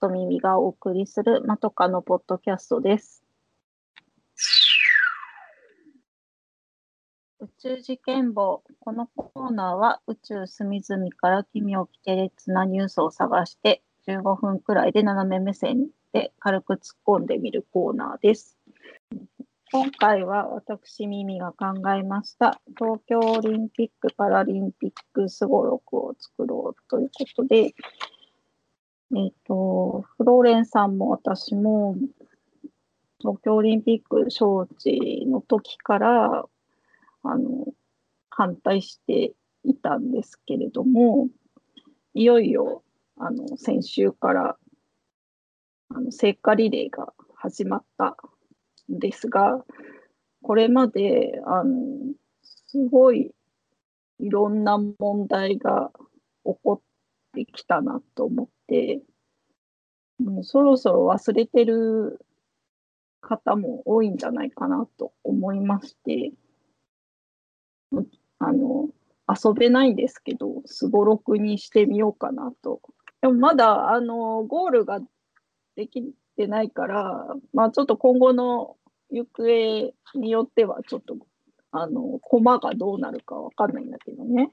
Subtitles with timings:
[0.00, 3.22] と耳がお送りするまとかのポッドキャストです。
[7.40, 8.62] 宇宙事件簿。
[8.80, 18.56] このコーナーは宇宙隅々から奇妙奇天烈なニュースを探して15分くらいで斜め目線で軽く突っ込んでみるコーナーです。
[19.72, 27.74] 今回は私耳が考えました東京オリンピック・パラリンピックすごろくを作ろうということで、
[29.14, 31.96] えっ、と、フローレンさんも私も
[33.18, 36.44] 東京オリンピック招致の時から
[37.22, 37.66] あの
[38.30, 39.32] 反対して
[39.64, 41.28] いたんですけれども、
[42.14, 42.82] いよいよ
[43.16, 44.56] あの先週から
[45.90, 48.16] あの聖火リレーが始まった
[48.92, 49.64] んですが、
[50.42, 53.32] これまであのすごい
[54.18, 55.90] いろんな問題が
[56.44, 56.80] 起こっ
[57.32, 58.55] てきたなと思って、
[60.18, 62.20] もうそろそろ忘れてる
[63.20, 66.32] 方も多いんじゃないかなと思いまして、
[68.38, 68.88] あの
[69.28, 72.80] 遊べないんですけど、すごろくにしてみようかなと。
[73.20, 75.00] でもまだあのゴールが
[75.74, 78.76] できてないから、まあ、ちょっと今後の
[79.10, 81.16] 行方によっては、ちょっと
[81.72, 84.50] あの駒がどうなるかわかんないんだけどね。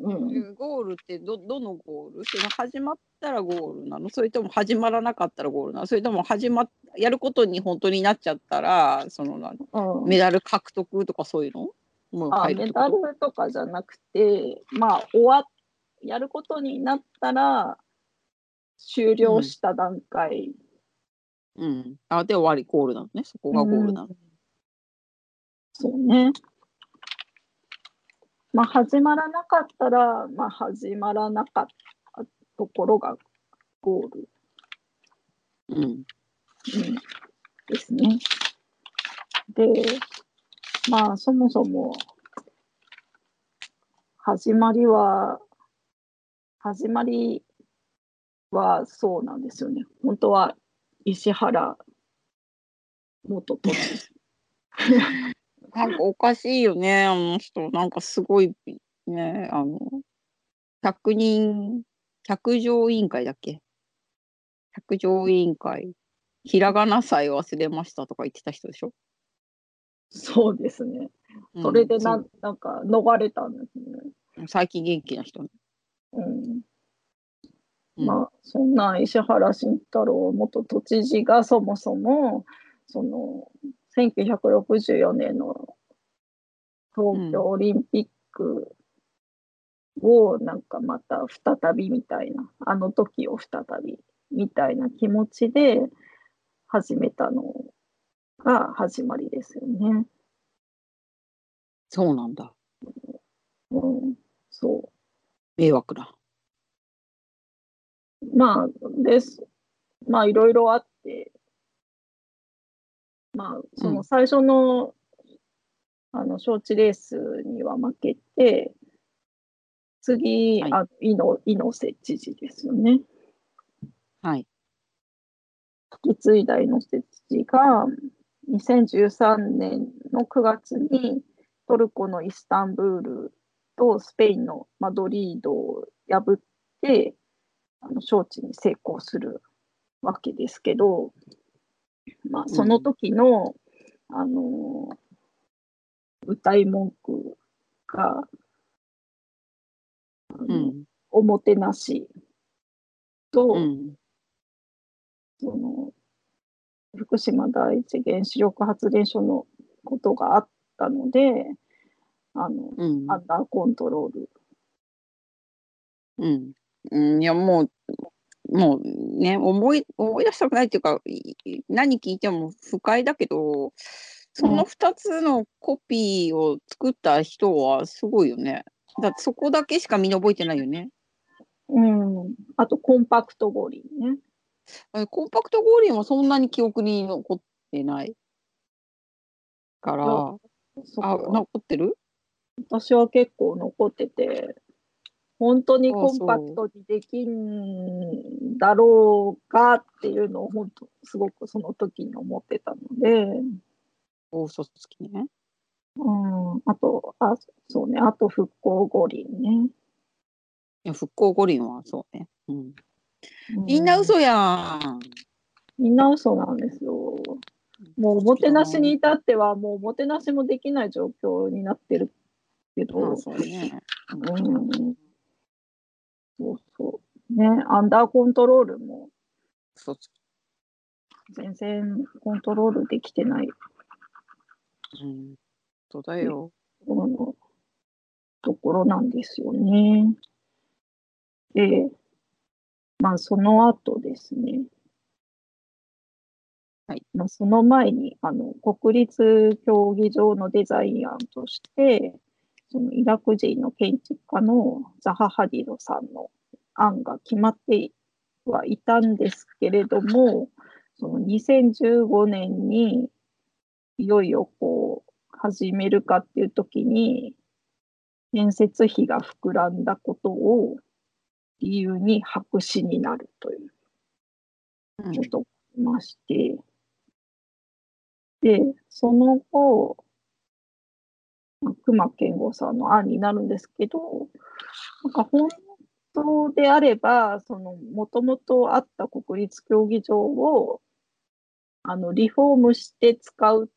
[0.00, 2.24] うん、ゴールってどどのゴール？
[2.24, 4.08] その始まったらゴールなの？
[4.08, 5.86] それとも始まらなかったらゴールなの？
[5.86, 10.08] それとも始まっやることに本当になっちゃったらそのなうん。
[10.08, 11.68] メダル獲得とかそういうの？
[12.10, 12.72] もうあメダル
[13.20, 15.44] とかじゃなくて、まあ、終わ
[16.02, 17.78] やることになったら
[18.78, 20.52] 終了した段階、
[21.56, 21.94] うん。
[22.08, 23.22] あで終わりゴールなのね。
[23.24, 24.08] そこがゴールなの。
[24.08, 24.16] うん。
[25.74, 26.32] そうね。
[28.52, 31.66] まあ、始まらなかったら、まあ、始まらなかっ
[32.14, 32.24] た
[32.58, 33.16] ところが
[33.80, 34.28] ゴール、
[35.70, 35.82] うん。
[35.84, 36.04] うん、
[37.68, 38.18] ですね。
[39.54, 39.64] で、
[40.90, 41.92] まあ、そもそも、
[44.18, 45.40] 始まりは、
[46.58, 47.42] 始まり
[48.50, 49.84] はそうなんですよね。
[50.04, 50.54] 本当は
[51.04, 51.76] 石原
[53.24, 54.12] 元都知事。
[55.74, 57.04] なんかおかしいよね。
[57.04, 58.52] あの人なんかすごい
[59.06, 59.48] ね。
[59.52, 59.78] あの
[60.82, 61.82] 100人
[62.28, 63.60] 100条委員会だっけ
[64.88, 65.92] ？100条委員会。
[66.44, 68.92] ひらがなさえ忘れましたとか言ってた人でしょ、
[70.10, 71.08] そうですね。
[71.54, 73.84] うんそれでな,、そなんか逃れたんですね。
[74.38, 75.48] う最近元気な人ね、
[76.12, 76.60] うん。
[77.96, 78.06] うん。
[78.06, 82.44] まあそんな石原慎太郎元都知事がそもそも
[82.86, 83.50] その
[83.96, 85.76] 1964年の
[86.94, 88.74] 東京オリンピック
[90.00, 93.98] をなんかまた再びみたいな、あの時を再び
[94.30, 95.80] みたいな気持ちで
[96.66, 97.42] 始めたの
[98.44, 100.06] が始まりですよね。
[101.88, 102.54] そうなんだ
[103.70, 104.14] うん、
[104.50, 106.14] そう迷惑だ
[108.34, 108.68] まあ、
[109.02, 109.46] です。
[110.08, 111.32] まあ、いろいろあって、
[113.34, 114.94] まあ、そうのん最初の、
[116.12, 118.72] あの、招致レースには負けて、
[120.02, 120.72] 次、はい。
[120.72, 123.00] あ猪猪瀬知事ですよね。
[124.20, 124.46] はい。
[126.04, 127.86] 引き継いだ猪瀬知事が、
[128.50, 131.22] 2013年の9月に
[131.68, 133.32] トルコのイスタンブール
[133.76, 136.40] とスペインのマドリードを破っ
[136.82, 137.14] て、
[137.80, 139.42] あの招致に成功する
[140.02, 141.12] わけですけど、
[142.30, 143.54] まあ、その時の、
[144.08, 144.90] あの
[146.26, 147.36] 歌い文句
[147.86, 148.28] が、
[150.38, 150.84] うん。
[151.10, 152.08] おもてなし
[153.30, 153.94] と、うん。
[155.38, 155.92] その
[156.96, 159.46] 福島第一原子力発電所の
[159.84, 160.48] ことがあっ
[160.78, 161.54] たので、
[162.34, 163.10] あのうん。
[163.10, 164.30] アンダーコントロール。
[166.18, 166.52] うん。
[166.90, 167.22] うん。
[167.22, 167.70] いやもう
[168.52, 168.80] もう
[169.18, 171.34] ね思い思い出したくないっていうかい
[171.68, 173.72] 何聞いても不快だけど
[174.34, 178.64] その2つのコピーを作った人はすごいよね。
[179.02, 180.90] だってそこだけしか見覚えてないよね。
[181.68, 184.18] うん、あとコンパクト五輪ね。
[184.92, 187.40] あコンパクト五輪もそんなに記憶に残っ
[187.70, 188.14] てない。
[189.80, 190.38] から、そ
[191.02, 191.98] あ、こ残ってる？
[192.70, 194.54] 私は結構残ってて、
[195.38, 203.26] 本当にコンパクトにできんだろうかっていうのを本当すごくその時に思ってたので、
[204.30, 205.26] 大嘘つきね。
[205.96, 207.34] うん、あと、あ、
[207.68, 209.68] そうね、あと復興五輪ね。
[210.84, 212.28] いや復興五輪はそうね。
[212.48, 212.72] うん。
[213.66, 215.00] みんな嘘やん。
[215.78, 217.16] みんな嘘なんですよ。
[217.96, 222.12] もうおもてなしに至っては、もうおもてなしもできない状況になってる
[222.76, 223.78] けど、まあそうね。
[224.12, 224.94] うん、
[226.42, 227.00] そうそ
[227.30, 227.34] う。
[227.34, 229.08] ね、アンダーコントロールも
[229.74, 229.96] そう
[231.34, 233.48] 全然コントロールできてない
[235.02, 235.34] うん。
[235.90, 236.50] そうだよ。
[236.80, 237.34] ところの
[238.42, 240.14] ところなんですよね。
[241.54, 241.90] で、
[242.98, 244.64] まあその後ですね。
[246.88, 247.02] はい。
[247.14, 252.14] まあ、その前にあの国立競技場のデザイン案として、
[252.72, 256.30] そのイラク人の建築家のザハ・ハディドさんの
[256.74, 257.92] 案が決まって
[258.46, 260.48] はいたんですけれども、
[260.96, 263.10] その2015年に
[263.98, 267.34] いよいよこう始めるかっていう時に
[268.32, 270.76] 建設費が膨らんだことを
[271.60, 273.72] 理由に白紙になるという
[274.98, 275.12] うん。
[275.14, 276.56] ことがありまして、
[278.42, 280.01] で、その後、まあ
[281.84, 284.28] 熊健吾さんの案になるんですけど、
[285.04, 285.48] なんか本
[286.14, 290.80] 当であれば、その、もともとあった国立競技場を、
[291.82, 293.70] あの、リフォームして使う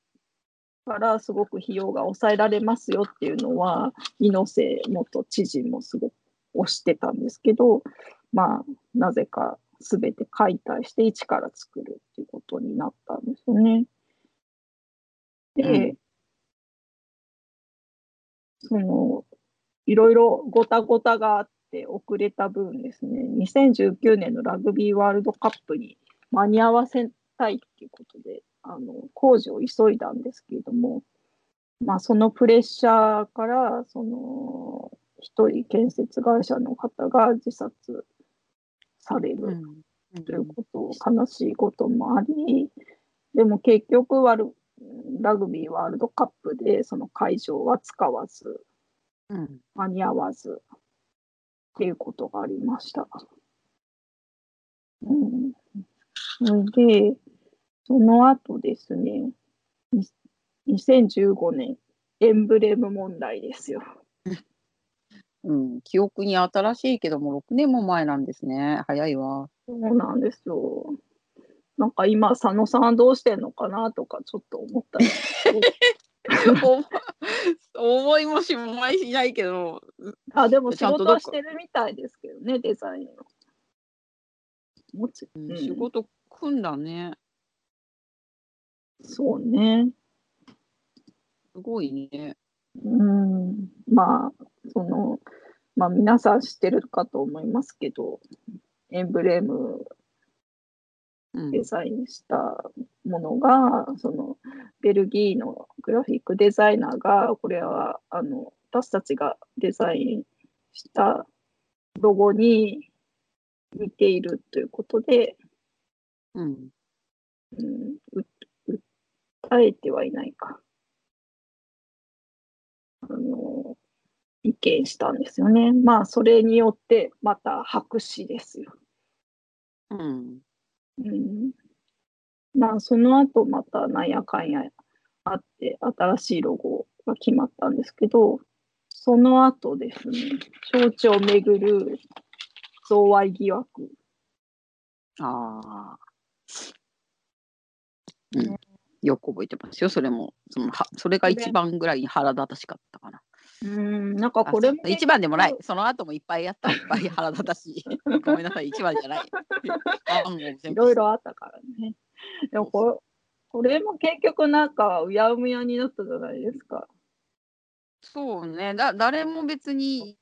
[0.85, 6.13] から、すごく費用が抑えられますよっていうのは、猪瀬元知事もすごく
[6.55, 7.83] 推してたんですけど、
[8.31, 13.85] まあ、なぜか全て解体して一から作るっていうことになったんですよね。
[15.55, 15.95] で、
[18.67, 19.25] その、
[19.85, 25.97] いろいろごたごたがあって遅れた分ですね、2019年のラグビーワールドカップに
[26.31, 31.03] 間に合わせたいっていうことで、あの、工事を急いだんですけれども、
[31.83, 38.05] まあ、そのプレッシャーから、その、一人建設会社の方が自殺
[38.99, 40.23] されるうん。
[40.23, 42.69] ということ、悲しいこともあり、
[43.33, 44.55] でも結局はル
[45.25, 48.61] ラグビーワールドカップでその会場は使わず、
[49.29, 50.77] うん間に合わずっ
[51.79, 53.07] ていうことがありました。
[55.01, 55.53] うん、
[56.45, 57.17] それで、
[57.85, 59.31] その後ですね、
[59.91, 60.07] に
[60.67, 61.77] 2015年、
[62.19, 63.81] エンブレム問題ですよ。
[65.43, 68.83] うん、記憶に新しいけども6年も前なんですね。
[68.85, 69.49] 早いわ。
[69.67, 70.95] そうなんですよ。
[71.77, 75.05] なんか今、佐野さんはどうしてんのかなとかちょっと思ったり
[77.77, 79.81] 思いもしもまいしないけど、
[80.33, 83.11] あ、でも仕事はしてるみたいですけどね、デザインの。
[83.11, 83.17] うん
[85.51, 87.15] うん仕事組んだね。
[89.01, 89.89] そうね。
[91.53, 92.37] すごいね。
[92.81, 93.67] うん。
[93.91, 94.31] まあ、
[94.69, 95.19] その、
[95.75, 98.21] まあ皆さん知ってるかと思いますけど、
[98.89, 99.85] エンブレムうん
[101.51, 102.35] デザインした
[103.05, 104.37] ものが、その
[104.81, 110.23] ベルギーのグラフィックデザイナーが、これはあの私たちがデザイン
[110.73, 111.25] した
[111.99, 112.89] ロゴに
[113.73, 115.35] 似ているということで、
[116.33, 116.69] うん
[117.57, 118.25] うん、う
[119.49, 120.59] 訴えてはいないか。
[123.01, 123.77] あの、
[124.43, 125.71] 意見したんですよね。
[125.71, 128.73] まあ、それによって、また白紙ですよ。
[129.91, 130.44] うん
[130.97, 131.51] うん。
[132.53, 134.61] まあ、その後、またなんやかんや
[135.25, 138.39] あって、新しいロゴが決まったんですけど、
[138.89, 140.39] その後ですね、
[140.73, 141.99] 招致をめぐる
[142.87, 143.91] 贈賄疑惑。
[145.19, 145.97] ああ。
[148.35, 148.57] うん、
[149.01, 150.33] よく覚えてますよ、それも。
[150.49, 153.21] そのはそれが一番ぐらい腹立たしかったかな。
[153.63, 155.55] うん、なんかあこれも一番でもない。
[155.61, 156.71] その後もいっぱいやった。
[156.71, 157.83] いっぱい腹立たしい。
[158.25, 159.19] ごめんなさい、一番じゃない。
[160.71, 161.95] いろいろあったからね。
[162.51, 162.97] でもこれ、
[163.49, 166.87] これも結局なんかうやむやになったじゃないですか。
[168.01, 168.73] そうね。
[168.75, 170.17] だ誰も別に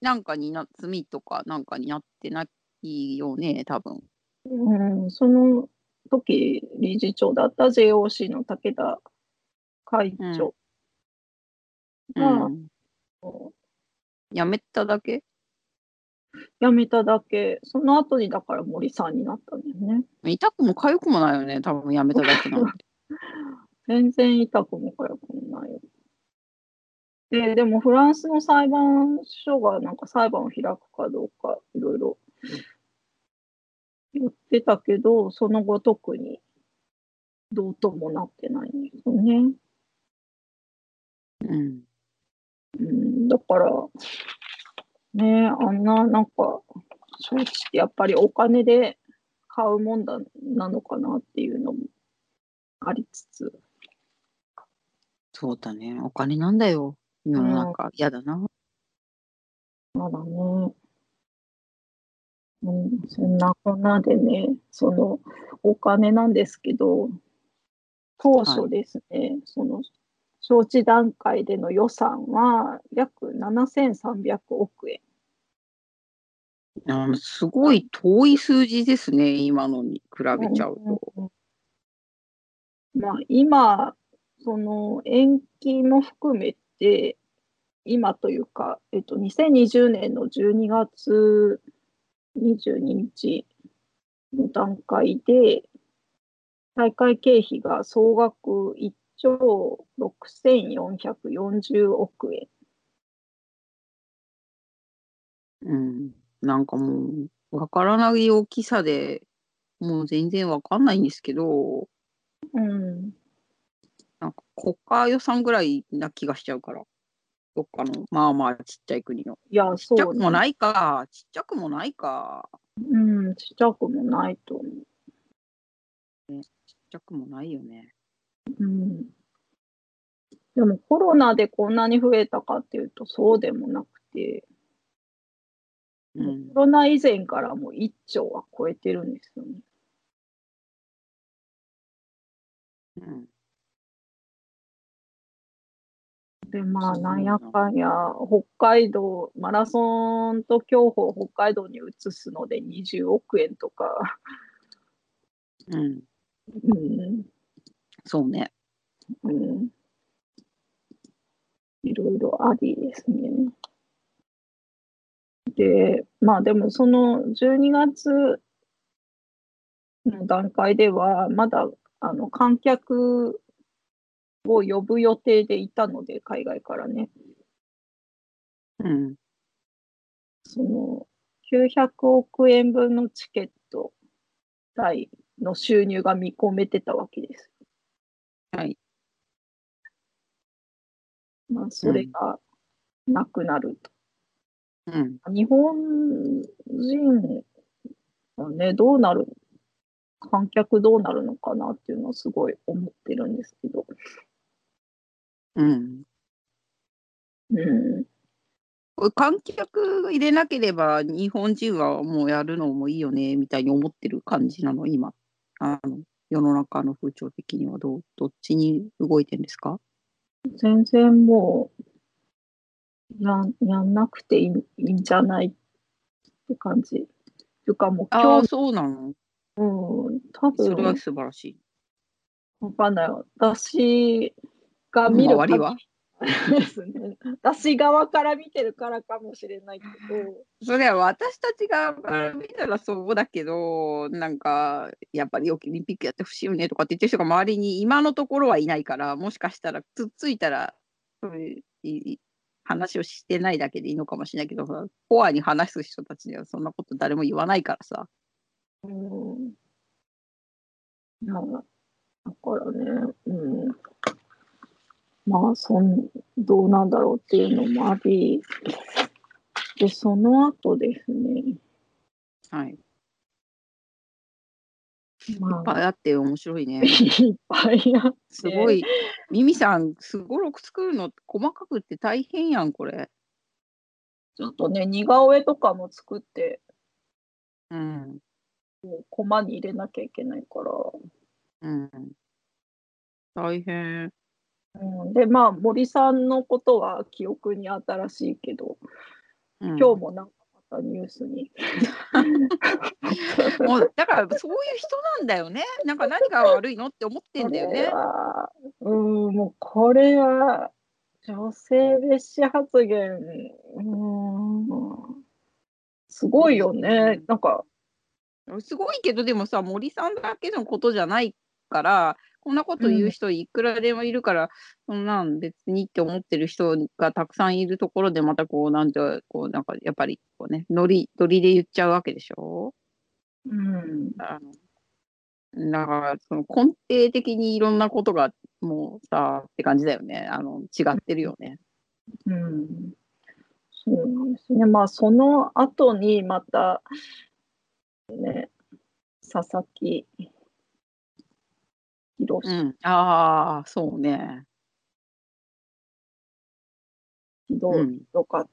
[0.00, 2.46] なんかにな罪とかなんかになってな
[2.82, 4.00] いよね、多分。
[4.44, 4.74] う
[5.06, 5.68] ん、その
[6.10, 9.00] 時理事長だった JOC の武田
[9.84, 10.54] 会長
[12.16, 12.68] うが、ん、
[14.32, 15.22] やめただけ？
[16.60, 20.04] 辞めただけ、その後にだから森さんになったんだよね。
[20.24, 22.84] 痛くも痒くもないよね、多分やめただけなんて。
[23.88, 25.80] 全然痛くも痒くもないよ。
[27.30, 32.18] で、でもフランスの裁判所がなんか裁判を開くかどうかいろいろ
[34.12, 36.40] 言ってたけど、その後特に
[37.52, 39.52] どうともなってないんですよね。
[41.42, 41.89] うん。
[42.78, 43.70] うん、だから、
[45.14, 46.62] ねあんな、なんか、
[47.20, 48.98] 招致ってやっぱりお金で
[49.48, 51.78] 買うもんだなのかなっていうのも
[52.80, 53.52] ありつつ。
[55.32, 56.00] そうだね。
[56.02, 56.96] お金なんだよ。
[57.24, 57.90] 世の中。
[57.94, 58.46] 嫌、だな。
[59.94, 60.74] まだね。
[62.62, 65.18] うん、そんなこんなでね、その
[65.62, 67.08] お金なんですけど、
[68.18, 69.82] 当初ですね、はい、その
[70.40, 75.00] 招致段階での予算は約7300億円。
[76.88, 81.12] あすごい遠い数字ですね、今のに比べちゃうと。
[81.16, 83.94] うんうん、まあ、今、
[84.42, 87.16] その延期も含めて、
[87.84, 91.60] 今というか、えっと、2020年の12月
[92.38, 93.46] 22日
[94.32, 95.62] の段階で、
[96.76, 102.48] 大会経費が総額1兆6440億円。
[105.62, 106.10] うん、
[106.40, 109.22] なんかもう、わからない大きさで
[109.78, 111.88] もう全然わかんないんですけど、
[112.54, 113.12] うん。
[114.20, 116.82] なんか国家予算ぐらいな気がしちゃうから。
[117.56, 119.38] どっかの、まあまあちっちゃい国の。
[119.50, 121.06] いや、そう、ね、ちっちゃくもないか。
[121.10, 122.48] ちっちゃくもないか。
[122.78, 124.68] うん、ちっちゃくもないと思
[126.28, 126.32] う。
[126.32, 126.50] ね、ちっ
[126.90, 127.92] ちゃくもないよね。
[128.46, 129.06] うん。
[130.54, 134.44] でもコロナでこんなに増えたかっていうとそうでもなくて、
[136.14, 139.60] うん、コロナ以前からも1兆は超えてるんですよね。
[142.96, 143.26] うん
[146.50, 147.88] で、まあ、なんやかんや、
[148.26, 154.18] 北海道、マラソンと競歩を北海道に移すので20億円とか。
[155.68, 156.00] うん。
[156.64, 157.22] うん。
[158.06, 158.52] そうね。
[159.22, 159.68] うん。
[161.82, 163.30] いろいろありですね。
[165.56, 168.40] で、まあでもその12月
[170.06, 171.68] の段階では、まだ
[172.00, 173.40] あの観客
[174.46, 177.08] を呼ぶ予定でいたので、海外からね。
[178.78, 179.16] うん。
[180.44, 181.06] その、
[181.42, 183.92] 900億円分のチケット
[184.74, 187.49] 代の収入が見込めてたわけです。
[188.52, 188.76] はい。
[191.48, 192.38] まあ、それが
[193.06, 193.90] なくなると。
[194.86, 194.98] う
[195.30, 195.76] ん、日本
[196.66, 197.44] 人
[198.36, 199.26] はね、どうなる、
[200.20, 203.86] 観客どうなるのかなっていうのはすごい思ってるんですけど。
[205.56, 206.02] うん。
[207.50, 208.04] うん。
[209.14, 215.14] 観客入れなければ日本人はもうやるのもいいよねみたいに思ってる感じなの、今。
[215.60, 219.78] あの世の中の風潮的にはどうどっちに動いてるんですか？
[220.56, 221.70] 全然も
[223.20, 225.50] うややんなくていいいいんじゃないっ
[226.48, 227.08] て感じ。
[227.66, 229.12] というかもう今日そうなの？
[229.56, 231.56] うん、多分それは素晴らしい。
[232.60, 233.10] わかんない。
[233.38, 234.34] 私
[234.92, 235.76] が見る限りは
[236.20, 237.16] ですね。
[237.42, 240.44] 私側から見てるからかもしれないけど。
[240.62, 250.74] それは私たち側から見たらそうだけど、なんか、やっぱりオリンピックやってほしいよねとかって言ってる人が周りに今のところはいないから、もしかしたらつっついたら、
[251.22, 251.64] そうい
[252.14, 252.18] う
[252.64, 254.66] 話をしてないだけでいいのかもしれないけど、
[255.08, 258.06] コアに話す人たちにはそんなこと誰も言わないからさ。
[258.84, 259.52] うん。
[261.22, 261.44] だか
[262.46, 263.72] らね、うん。
[265.26, 266.08] まあそん、
[266.38, 268.40] どうなんだろうっていうのもあり、
[269.78, 271.56] で、その後ですね。
[272.50, 272.78] はい。
[275.38, 276.82] まあ、いっぱいあって面白いね。
[276.84, 278.18] いっぱいあって。
[278.30, 278.82] すごい。
[279.30, 283.10] ミミさん、すごろく作るの細かくって大変やん、これ。
[284.36, 286.60] ちょっとね、似顔絵とかも作って、
[287.70, 288.18] うん。
[289.10, 290.72] コマに入れなきゃいけないから。
[291.62, 292.12] うん。
[293.34, 294.12] 大変。
[294.74, 298.76] うん、で、まあ、森さんのことは記憶に新しいけど、
[299.60, 300.32] うん、今日もなんか
[300.70, 301.50] またニュースに。
[303.66, 305.64] もうだからそういう人なんだよね。
[305.84, 307.90] なんか何が悪いのって思ってんだよね。
[308.80, 310.70] うん、もうこれは
[311.26, 313.20] 女性蔑視発言、
[313.76, 315.24] うん、
[316.08, 317.22] すごいよね。
[317.26, 317.64] なんか。
[318.60, 321.36] すごいけど、でもさ、森さんだけのことじゃない
[321.68, 324.48] から、こんなこと言う人いくらでもいるから、
[324.86, 332.74] そんなん別にって思ってる人がたくさんいるところでまたこうなんてこうなんかやっぱりこうねノリノリで言っちゃうわけでしょ？
[333.48, 334.38] うん、あ
[335.54, 341.58] のだからその根底的にいろんなことがもうさって感じだよねあの違ってるよね。
[342.26, 342.92] うん、
[343.70, 344.66] そうですね。
[344.66, 346.82] まあ、その後にまた、
[348.08, 348.50] ね、
[349.22, 350.06] 佐々木
[352.20, 352.76] 宏うん。
[352.82, 354.44] ああ、そうね。
[357.48, 358.00] ひどいうん。
[358.12, 358.46] とか、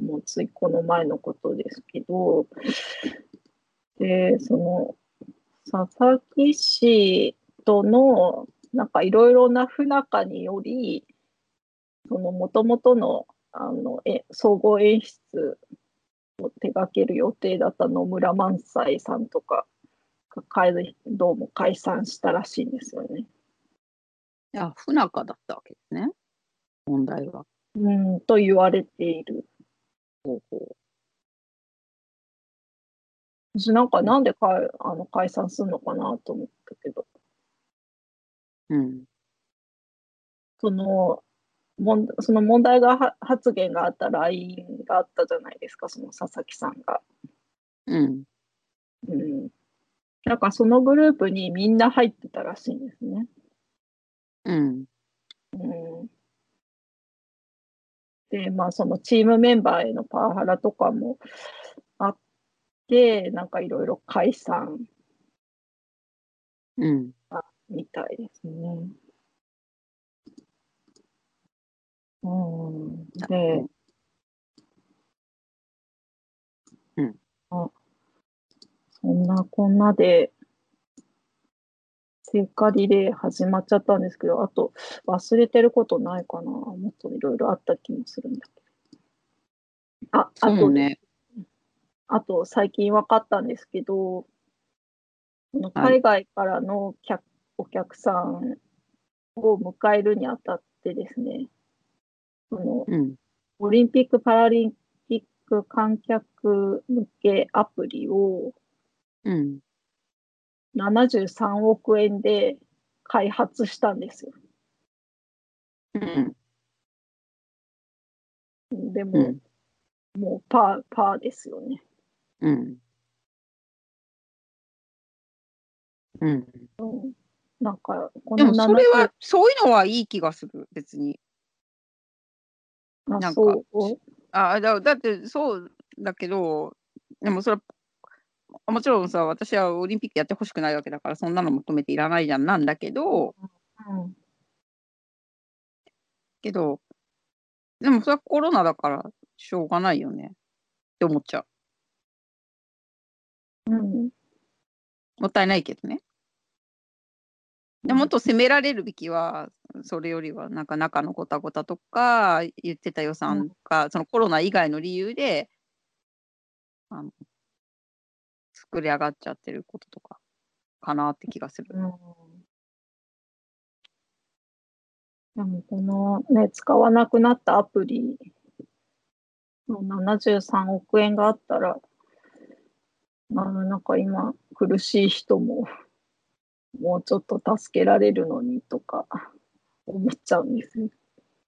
[0.00, 2.46] もうついこの前のことですけど、
[3.98, 4.96] で、その、
[5.70, 11.04] 佐々木氏との、なんかいろいろな不仲により、
[12.08, 15.58] その元々の、あの、え、総合演出
[16.42, 19.66] を手掛ける予定だった野村萬斎さんとか
[21.06, 23.20] どうも解散したらしいんですよね。
[23.20, 26.08] いや、不仲だったわけですね。
[26.86, 27.44] 問題は。
[27.74, 29.44] うん、と言われている。
[30.24, 30.76] ほうほ
[33.54, 37.06] 私なんかなんでかいあの解散するのかなと思ったけど、
[38.70, 38.76] う。
[38.76, 39.04] うん。
[40.60, 41.22] その、
[42.20, 47.00] その問題がは発言があった LINE があったじゃないですか、その佐々木さんが。
[47.86, 48.22] うん。
[49.08, 49.48] うん。
[50.24, 53.26] なんかそのグループにみんな入ってたらしいんですね。
[54.44, 54.84] うん。
[55.54, 55.56] う
[56.04, 56.08] ん。
[58.30, 61.18] で、まあそのチームメンバーへのパワハラとかも
[61.98, 62.16] あっ
[62.88, 64.78] て、なんかいろいろ解散
[66.76, 67.12] うん。
[67.68, 68.88] みたいですね。
[72.22, 73.06] うん。
[73.28, 73.64] で、
[76.96, 77.16] うん。
[77.50, 77.70] あ、
[78.90, 80.32] そんなこんなで、
[82.22, 84.72] 聖火リレー始まっちゃったんですけど、あと
[85.06, 86.50] 忘れてることないかな？
[86.50, 88.52] もっといろいろあった気もするんだけ
[90.12, 90.18] ど。
[90.20, 91.00] あ、あとね。
[92.06, 94.26] あと最近分かったんですけど、
[95.74, 97.22] 海外からの客
[97.58, 98.58] お客さん
[99.36, 101.48] を迎えるにあたってですね、
[102.50, 103.14] そのうん。
[103.60, 104.72] オリンピック・パラリン
[105.08, 108.52] ピック観客向けアプリを
[109.24, 109.60] うん。
[110.76, 112.56] 73億円で
[113.02, 114.32] 開発したんですよ。
[115.94, 116.34] うん。
[118.92, 120.20] でも、うん。
[120.20, 121.82] もうパー、パーですよね。
[122.40, 122.76] うん。
[126.20, 126.46] うん。
[126.78, 127.12] うん、
[127.60, 131.18] なんか、こでのもそれは70、そういうのはいい気がする、別に。
[133.06, 133.42] あ、なんか。
[134.32, 136.76] あだだってそうだけど、
[137.20, 143.34] でもそれは、もちろんさ、私はオリンピックやってほしくないわけだから、そんなの求めていらないじゃんなんだけど、
[143.88, 144.16] うん、
[146.42, 146.80] けど、
[147.80, 150.36] でもそれはコロナだからしょうがないよねっ
[150.98, 151.40] て思っちゃ
[153.66, 153.70] う。
[153.70, 154.10] うん。
[155.18, 156.00] もったいないけどね。
[157.84, 159.48] でもっと責められるべきは、
[159.82, 165.48] それよりはなんか中のごたごたとか、言ってた予算が、そのコロナ以外の理由で、
[166.90, 167.10] あの
[168.52, 170.18] 作り上がっちゃってることとか
[170.80, 171.74] かなって気がする。
[171.74, 171.92] うん
[175.36, 178.18] でもこのね、使わなくなったアプリ
[179.68, 181.76] の73億円があったら、
[183.30, 185.66] まあ、なんか今苦しい人も
[186.78, 189.06] もうちょっと助けられるのにとか
[189.86, 190.88] 思っちゃうんです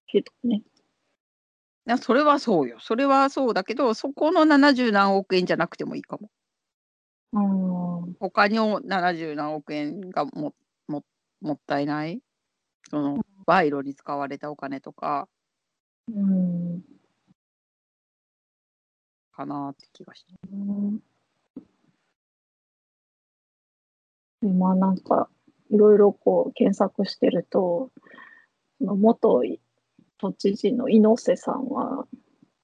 [0.07, 0.57] けどね。
[0.57, 2.77] いやそれはそうよ。
[2.79, 6.29] それはそうだけど、そこの70何億円じゃなくてもいいかも。
[7.33, 10.53] うん他にも70何億円がも
[10.87, 11.03] も
[11.41, 12.21] もったいない？
[12.89, 15.27] その賄賂に使われたお金とか
[16.07, 16.81] うん
[19.31, 20.33] かなって気がして。
[20.51, 20.99] うん
[24.43, 25.29] 今なんか
[25.69, 27.91] いろいろこう検索してると、
[28.79, 29.41] その元
[30.17, 32.05] 都知事の猪瀬さんは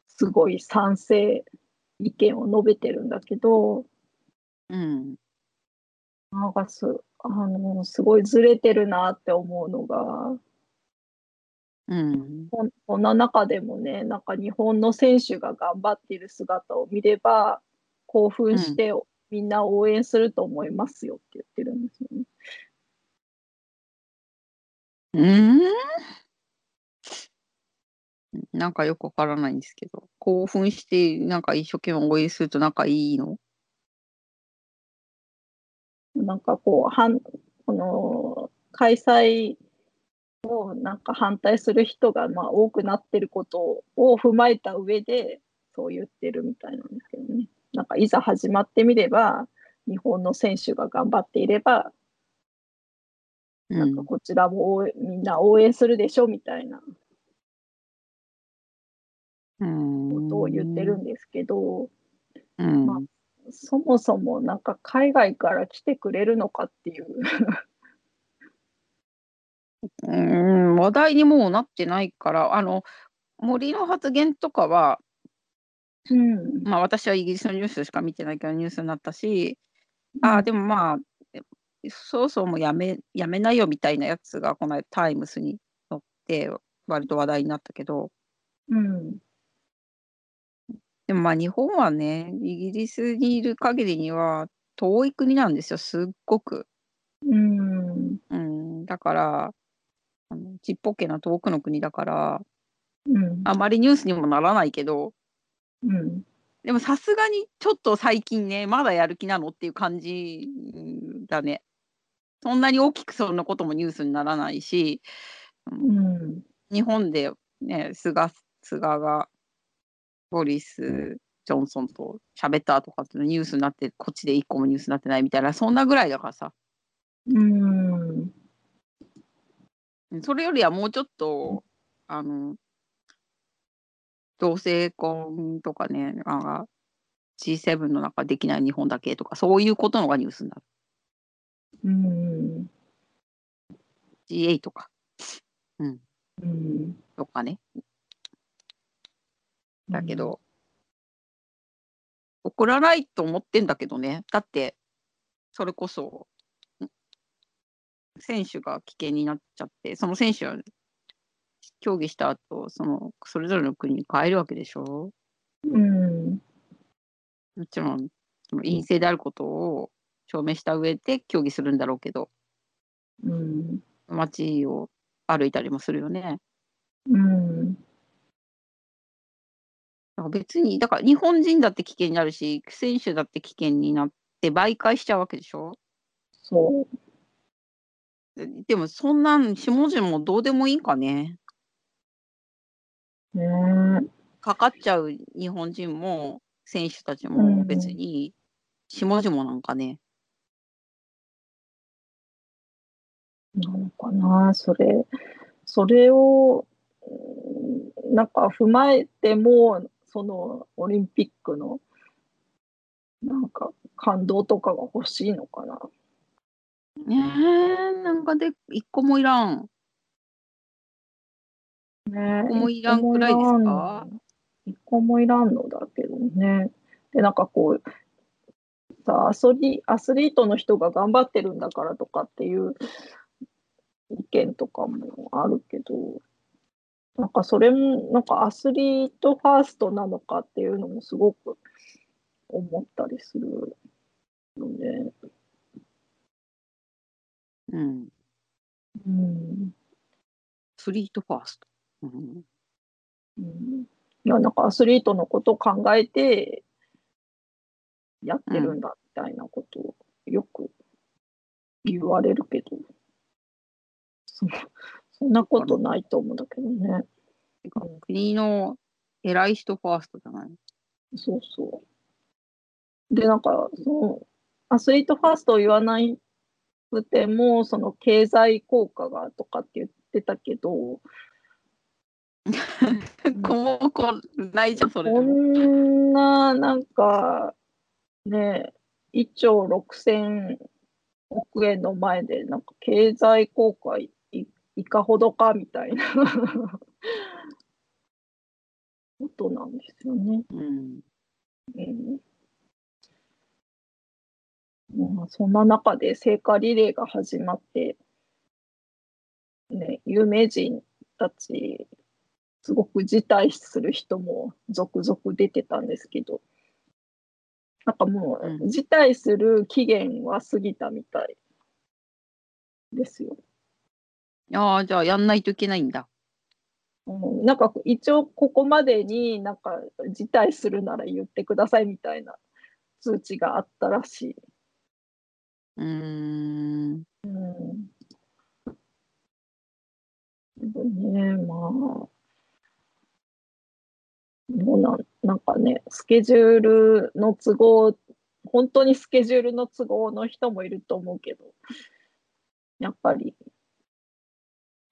[0.07, 1.43] すごい賛成
[1.99, 3.85] 意見を述べてるんだけど、
[4.69, 5.15] うん。
[6.31, 6.85] なんかす
[7.19, 10.37] あのすごいずれてるなって思うのが、
[11.87, 12.47] うん
[12.85, 17.61] こんな中でもね、なんか日本の選手が頑張っている姿を見れば、
[18.05, 18.93] 興奮して、
[19.31, 22.23] みんな応援すると思いますよって言ってるんですよね。
[25.13, 25.59] うん？
[28.53, 33.37] なんかよくわからないんですけど、興奮して、なんか一生懸命応援すると仲いいの？
[36.15, 39.55] なんかこう、はんこの開催
[40.43, 45.41] をなんか反対する人がまあ多くなってることを踏まえた上で、
[45.75, 47.47] そう言ってるみたいなんですけどね。
[47.73, 49.47] なんかいざ始まってみれば、
[49.87, 51.91] 日本の選手が頑張っていれば、
[53.69, 56.79] うなんかこちらもみんな応援するでしょみたいな
[59.59, 59.65] こ
[60.29, 61.89] とを言ってるんですけど、
[62.57, 62.85] うん。
[62.85, 62.99] まあ
[63.51, 67.05] そもそもなんか海外から来てくれるのかっていう。
[70.03, 72.83] うん、話題にもうなってないから、あの、
[73.37, 74.99] 森の発言とかは、
[76.09, 76.63] うん。
[76.63, 79.57] まあ私はイギリスのニュースしか見てないけどニュースになったし、
[80.21, 80.97] ああ、でもまあ、
[81.33, 81.41] え
[81.89, 85.57] そろそろもうやめ、やめなよみたいなやつがこの間タイムスに
[85.89, 86.51] 載って
[86.87, 88.11] 割と話題になったけど、
[88.69, 89.19] うん。
[91.07, 96.67] でもまあ日本はね、イギリスにいる限りには遠い国なんですよ、すっごく。
[97.25, 98.17] うん。
[98.29, 99.51] うん、だから、
[100.29, 102.41] あのちっぽけな遠くの国だから、
[103.05, 103.41] うん。
[103.45, 105.13] あまりニュースにもならないけど、
[105.83, 106.23] うん。
[106.63, 111.61] でもさすがにちょっと最近ね、まだやる気なのっていう感じうんだね。
[112.41, 115.01] そんなに大きくそんなこともニュースにならないし、
[115.71, 116.41] うん。
[116.71, 118.29] 日本でね、菅
[118.61, 119.29] 菅が
[120.31, 126.53] ボリス・ジョンソンと喋ったとかってニュースになって、こっちで一個もニュースになってないみたいな、そんなぐらいだからさ。
[127.27, 128.31] うん。
[130.23, 131.63] それよりはもうちょっと、
[132.07, 132.55] あの、
[134.39, 136.65] 同性婚とかね、あ
[137.41, 140.63] G7 の中できない日本だけとか、そういうことのがニュースになる。
[141.83, 142.69] うん。
[144.29, 144.89] G8 とか、
[145.79, 145.99] うん。
[147.15, 147.59] とかね。
[149.89, 150.39] だけど、
[152.43, 154.23] 怒らないと思ってんだけどね。
[154.31, 154.75] だって、
[155.51, 156.27] それこそ、
[156.81, 156.87] ん？
[158.19, 160.55] 選手が危険になっちゃって、その選手は
[161.79, 165.11] 競技した後、その、それぞれの国に帰るわけでしょ？
[165.63, 166.41] うん。
[167.55, 168.07] もちろん、
[168.49, 169.91] その陰性であることを
[170.27, 172.29] 証明した上で競技するんだろうけど、
[173.23, 173.79] うん。
[174.07, 174.89] 街を
[175.27, 176.39] 歩いたりもするよね。
[177.09, 177.73] うん。
[177.73, 177.79] だ
[180.17, 184.09] から別に、だから日本人だって危険になるし、選手だって危険になっ
[184.41, 185.73] て媒介しちゃうわけでしょ？
[186.41, 186.87] そ
[188.35, 191.35] ででもそんなん下々もどうでもいいんかね。
[194.41, 198.33] かかっちゃう日本人も選手たちうもん別に
[198.87, 199.99] 下々なんかね。
[203.55, 205.05] なのかな、それ。
[205.65, 206.65] それを、
[207.01, 211.79] うんなんか踏まえても、そのオリンピックの、
[213.21, 215.79] なんか感動とかが欲しいのかな。
[217.05, 217.17] ね
[217.99, 219.69] え、なんかで一個もいらん。
[222.09, 224.07] ね一個もいらんくらいですか？
[224.65, 225.67] 一個もいらんの？
[225.69, 226.71] だけどね。
[227.13, 227.83] で、なんかこう、
[229.05, 232.75] さアスリアスリートの人が頑張ってるんだからとかっていう
[234.11, 236.21] 意見とかもあるけど、
[237.17, 241.57] なんかそれも、なんかアスリートファーストなのかっていうのもすごく
[242.47, 243.77] 思ったりする
[244.57, 245.11] ので、
[247.71, 248.07] うん。
[249.05, 249.71] うん。
[250.77, 251.68] スリートファースト。
[252.01, 252.41] うん、
[253.39, 253.85] うん
[254.25, 256.63] いや、なんかアスリートのことを考えて
[258.21, 260.69] やってるんだみたいなことをよく
[261.85, 262.77] 言われるけど、
[264.25, 264.45] そ
[265.11, 267.05] そんなことないと思うんだけどね。
[267.63, 268.77] てか国の
[269.23, 270.49] 偉い人ファーストじゃない？
[271.17, 271.81] そうそ
[273.11, 273.15] う。
[273.15, 274.27] で、なんか、その
[274.69, 276.17] アスリートファーストを言わない
[276.91, 281.01] くても、その経済効果がとかって言ってたけど、
[283.43, 285.31] ここないじゃん、 それでこも。
[285.33, 287.55] んな、なんか、
[288.25, 288.73] ね、
[289.13, 290.57] 1兆6000
[291.29, 294.11] 億円の前で、なんか経済効果い
[294.75, 296.03] いかほどかみたいな
[299.19, 300.43] ことなんですよね。
[300.51, 301.01] うん。
[301.75, 302.19] うん
[304.95, 307.95] まあ、そんな中で聖火リレーが始まって、
[309.69, 310.81] ね、有名人
[311.17, 311.87] たち、
[312.69, 316.39] すごく辞退する人も続々出てたんですけど、
[317.83, 321.35] なんかもうう、辞退する期限は過ぎたみたい
[322.93, 323.37] ですよ。
[324.53, 326.07] ああ、じゃあやんないといけないんだ。
[327.07, 332.35] うん、なんか一応ここまでになんか辞退するなら言ってくださいみたいな
[333.01, 334.35] 通知があったらしい。
[335.77, 337.03] うーん。
[337.23, 337.89] うん。
[340.59, 342.18] でもね、まあ、
[344.49, 347.97] どうなん、なんかね、スケジュールの都合、
[348.45, 351.45] 本当にスケジュールの都合の人もいると思うけど、
[352.79, 353.35] やっぱり、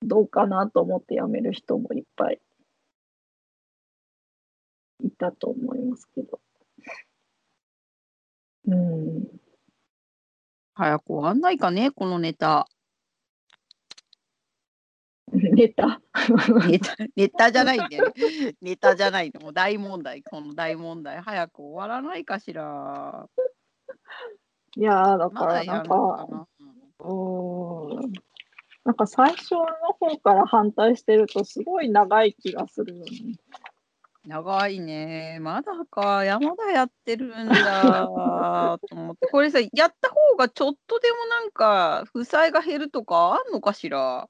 [0.03, 2.39] どうかなと思って辞める人もいっぱい
[5.03, 6.39] いたと思いますけど。
[8.65, 9.27] うん。
[10.75, 12.67] 早く終わんないかね、このネタ。
[15.56, 16.02] ネタ
[16.67, 18.13] ネタ、ネタじゃないんだよね。
[18.62, 19.41] ネタじゃないの。
[19.41, 21.19] もう大問題、この大問題。
[21.21, 23.28] 早く終わらないかしら。
[24.76, 26.47] いやーだまからなんか。
[27.00, 28.13] うーん。
[28.86, 29.65] なんか最初の
[30.00, 33.12] 方から反対してるとすごい長い気がするよね。
[34.26, 35.38] 長いね。
[35.41, 36.23] まだか。
[36.26, 38.78] 山田やってるんだ。
[38.89, 39.28] と思って。
[39.28, 44.28] これさ、やった方がちょっとでもなんか、負債が減るとかあんのかしら？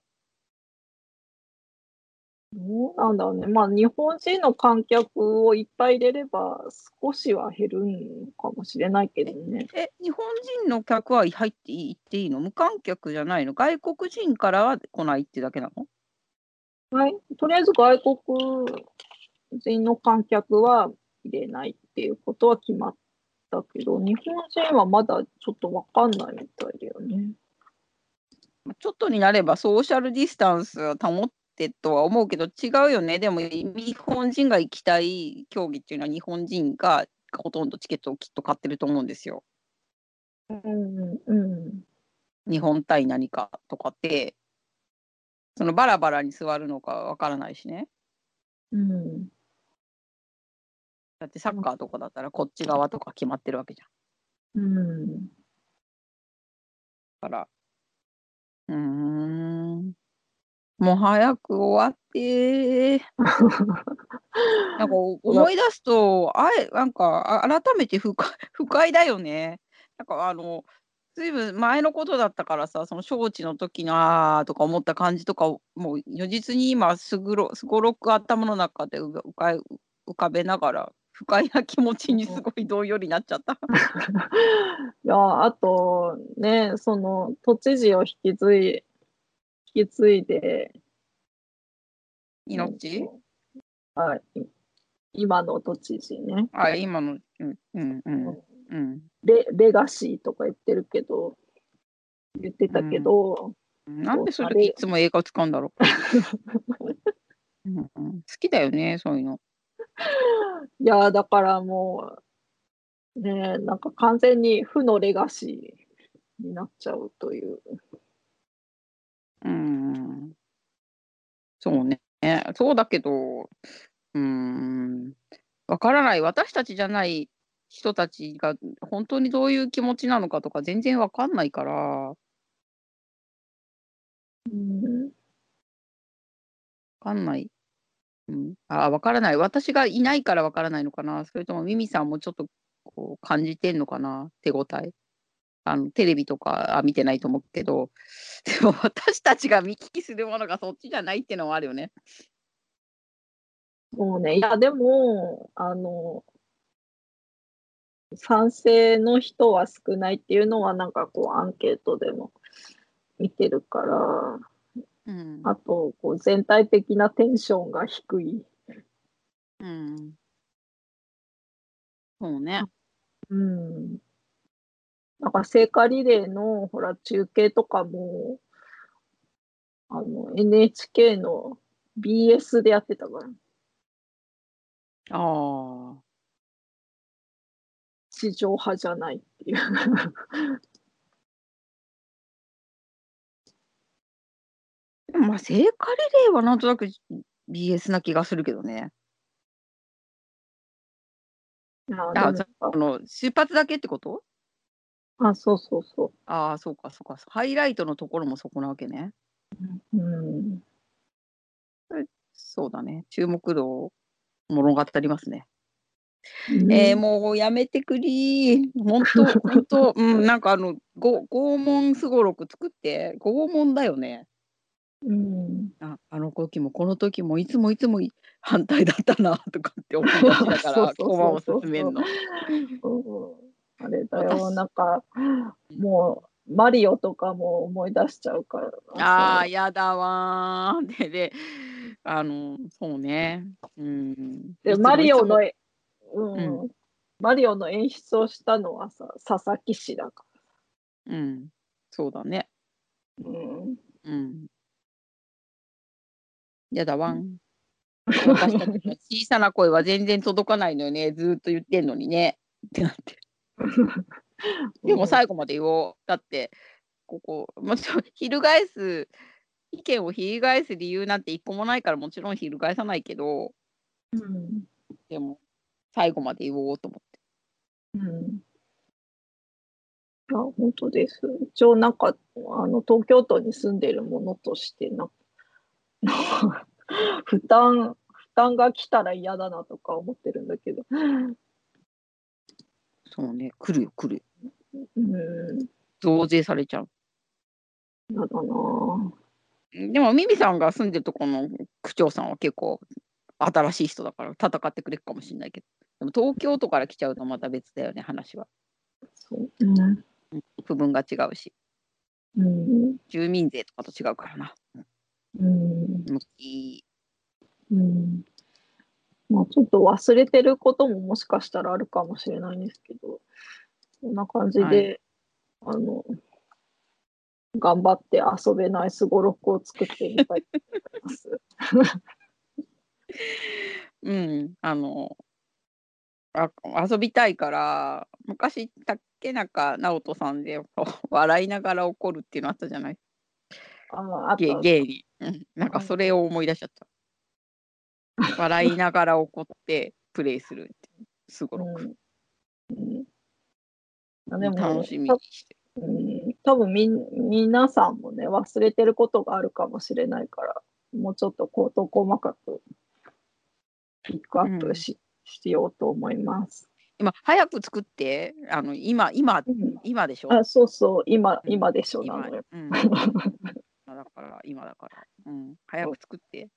[2.53, 3.47] どうなんだろうね。
[3.47, 6.63] まあ日本人の観客をいっぱい入れれば
[7.01, 9.67] 少しは減るんかもしれないけどね。
[9.75, 10.25] え、日本
[10.63, 12.39] 人の客は入っていい行っていいの？
[12.39, 13.53] 無観客じゃないの？
[13.53, 15.85] 外国人からは来ないってだけなの？
[16.97, 17.15] はい。
[17.37, 18.85] とりあえず外国
[19.59, 20.89] 人の観客は
[21.25, 22.95] 入れないっていうことは決まっ
[23.51, 27.31] たけど、日本人はまだちょっとわかんないみたいだよね。
[28.63, 33.19] まあちょっとになればソーシャルディスタンスを保ってとは思うけど違うよね。
[33.19, 39.43] でも日本人が行きたい競技っていうのは日本人がほとんどチケットをきっと買ってると思うんですよ。
[40.49, 41.83] うんうん。
[42.45, 44.35] 日本対何かとかって、
[45.57, 47.89] そのバラバラに座るのかわからないしね。
[48.71, 49.27] うん。
[51.19, 54.61] だってサッカーとかだったらこっち側とか決まってるわけじゃん。
[54.61, 55.27] うん。
[55.27, 55.29] だ
[57.21, 57.47] から、
[58.67, 59.93] うーん、
[60.79, 62.99] もう早く終わって、
[64.77, 69.59] なんかお思い出すと、あえ、なんかあ改めて不快 不快だよね。
[69.97, 70.63] なんかあの、
[71.15, 79.45] ずいぶん前のことだったからさ、その招致の時のあーとか思った感じとかを、もう如実に今すぐろ、すごろく頭の中でうが浮か
[80.07, 83.57] 浮かべながら、不快な気持ちにすごいどんよりなっちゃった。
[85.03, 88.83] いや、あとね、その都知事を引き継い
[89.75, 90.73] 引き継いで、
[92.45, 93.07] 命？
[93.95, 94.21] はい、
[95.13, 98.27] 今の都知事ね、あ、今の、うん、うん、うん、
[98.69, 99.01] うん。
[99.23, 101.37] レレガシーとか言ってるけど、
[102.39, 103.53] 言ってたけど、
[103.87, 105.83] なんでそれでいつも映画を使うんだろう。
[107.65, 109.39] うんうん、好きだよね、そういうの。
[110.79, 112.17] いや、だからも
[113.15, 117.59] う、ね、なんか完全に負のレガシーになっちゃうという。
[119.41, 120.33] うん。
[121.59, 121.99] そうね。
[122.55, 123.49] そうだけど、
[124.13, 125.13] うん。
[125.67, 126.21] わからない。
[126.21, 127.29] 私たちじゃない
[127.69, 132.15] 人たちが本当にどういう気持ちなのかとか全然わかんないから、
[134.49, 135.11] うん、わ
[136.99, 137.49] かんない。
[138.29, 139.37] うん、あ、わからない。
[139.37, 141.25] 私がいないからわからないのかな。
[141.25, 142.47] それともミミさんもちょっと
[142.85, 144.31] こう感じてんのかな。
[144.43, 144.91] 手応え。
[145.71, 147.89] あのテレビとかあ見てないと思うけど、
[148.59, 151.91] でも私たちが見聞きするものがそっちじゃないっていうのはあるよね。
[153.95, 156.23] そうね、いや、でも、あの、
[158.15, 162.31] 賛成の人は少ないっていうのは、なんかこう、アンケートでも
[163.17, 164.39] 見てるから、
[165.07, 165.41] うん。
[165.43, 168.45] あと、こう、全体的なテンションが低い。
[169.59, 170.13] うん。
[172.19, 172.63] そうね。
[173.29, 173.97] うん。
[175.19, 178.39] なんか聖火リレーの、ほら、中継とかも、
[179.89, 181.57] あの、NHK の
[181.99, 183.29] BS でやってたから、
[185.09, 186.03] ああ。
[188.09, 189.57] 地上波じゃないっていう。
[195.11, 196.87] でもまあ聖火リレーはなんとなく
[197.49, 198.91] BS な気がするけどね。
[201.89, 202.11] あ
[202.59, 204.23] あの出発だけってこと？
[205.19, 207.17] あ、そうそうそああ、そうか、そうか。
[207.27, 209.11] ハイライトのところもそこなわけね。
[209.93, 209.97] う。
[209.97, 210.59] うん。
[212.33, 213.05] そうだね。
[213.09, 213.91] 注目度を
[214.49, 215.45] 物語りますね。
[216.49, 218.71] えー、もうやめてくりー。
[218.83, 224.27] 本当 本当うん、なんかあの、ご拷問すごろく作って、拷問だよね。
[225.03, 225.71] うん。
[225.79, 232.01] ああの時もこの時もいつもいつもい反対だったなとかって思い出しなが そうらそう駒を進めるの。
[232.83, 233.46] うん
[233.79, 235.03] あれだよ、私なんか、
[235.77, 238.71] もう、マリオとかも思い出しちゃうから。
[239.03, 240.97] ああ、やだわー。
[240.97, 241.33] で、で、
[242.03, 243.45] あの、そうね。
[243.77, 244.53] うん。
[244.63, 245.53] で、マリオのい、
[246.13, 246.69] うん、う
[247.19, 251.47] マリオの演出をしたのはさ、佐々木氏だかつもうん。
[251.91, 252.47] そうだね。
[253.19, 253.29] ら。
[253.29, 253.75] うん。
[254.05, 254.47] うん。
[256.71, 257.37] やだわん。
[258.05, 261.11] 私たちの小さな声は全然届かないのよね。
[261.11, 262.37] ずーっと言ってんのにね。
[262.67, 263.17] ってなって。
[264.83, 265.95] でも最後まで言おう。
[266.05, 266.51] だって、
[267.05, 269.07] ここ、もちろん、翻す、
[269.71, 273.53] 意見を翻す理由なんて一個もないから、もちろん翻さないけど、
[274.13, 274.63] うん。
[275.09, 275.39] でも、
[275.93, 277.19] 最後まで言おうと思って。
[277.95, 278.41] うん。
[280.29, 281.21] いや、本当です。
[281.41, 285.09] 一応、なんか、あの、東京都に住んでるものとしてな、
[287.25, 290.83] 負担、負担が来たら嫌だなとか思ってるんだけど。
[293.17, 294.83] そうね、来るよ、来るよ。
[294.95, 295.67] うん。
[295.99, 296.89] 増税されちゃう。
[298.11, 301.49] 嫌だなでも、ミミさんが住んでるとこの
[301.81, 302.79] 区長さんは結構
[303.39, 305.65] 新しい人だから戦ってくれるかもしれないけど、
[305.99, 308.47] でも東京都から来ちゃうとまた別だよね、話は。
[309.15, 309.49] そう。
[309.59, 310.03] うん。
[310.63, 311.51] 区分が違うし、
[312.37, 312.97] うん。
[313.09, 314.53] 住民税とかと違うからな。
[315.39, 316.03] うん。
[316.05, 316.85] 向き
[317.71, 318.23] うん。
[319.29, 323.19] まあ、ちょっと忘れてることももしかしたらあるかもしれないんですけど、
[324.01, 325.01] こんな感じで、
[325.61, 326.05] はあの、
[327.55, 331.41] 頑張って遊べないすごろくを作ってみたいと思います。
[334.03, 335.17] うん、あの、
[336.33, 336.51] あ
[336.89, 340.61] 遊びたいから、昔、竹中直人さんで
[341.09, 342.97] 笑いながら怒るっていうのあったじゃない？
[343.89, 345.05] ああ、あゲと、ゲイに。
[345.19, 346.86] うん、なんかそれを思い出しちゃった。
[348.37, 350.89] 笑いながら怒ってプレイするって。
[351.29, 351.95] すごろく。
[352.69, 352.77] うん。
[352.77, 353.05] うん
[354.29, 355.83] あでも、楽しみにしてる。
[355.83, 355.89] う
[356.29, 362.61] ん、多分みん皆さんもね忘れてることがあるかもしれないからもうちょっとこうと細かく
[364.03, 366.69] ピックアップし,、しようと思います。
[366.99, 370.33] 今、早く作って、あの今、今、うん、今でしょ？
[370.33, 372.43] あそうそう今うん今でしょな今のよ。
[372.51, 372.69] うん、
[373.85, 375.07] 今だから、今だから。
[375.25, 376.49] うん、早く作って。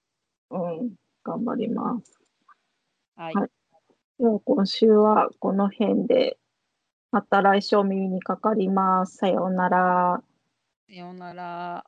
[0.50, 2.20] うん、頑張ります。
[3.16, 3.34] はい。
[3.34, 3.50] はい
[4.20, 6.36] では今週はこの辺で
[7.10, 9.16] また来週お耳にかかります。
[9.16, 10.22] さようなら。
[10.86, 11.86] さようなら。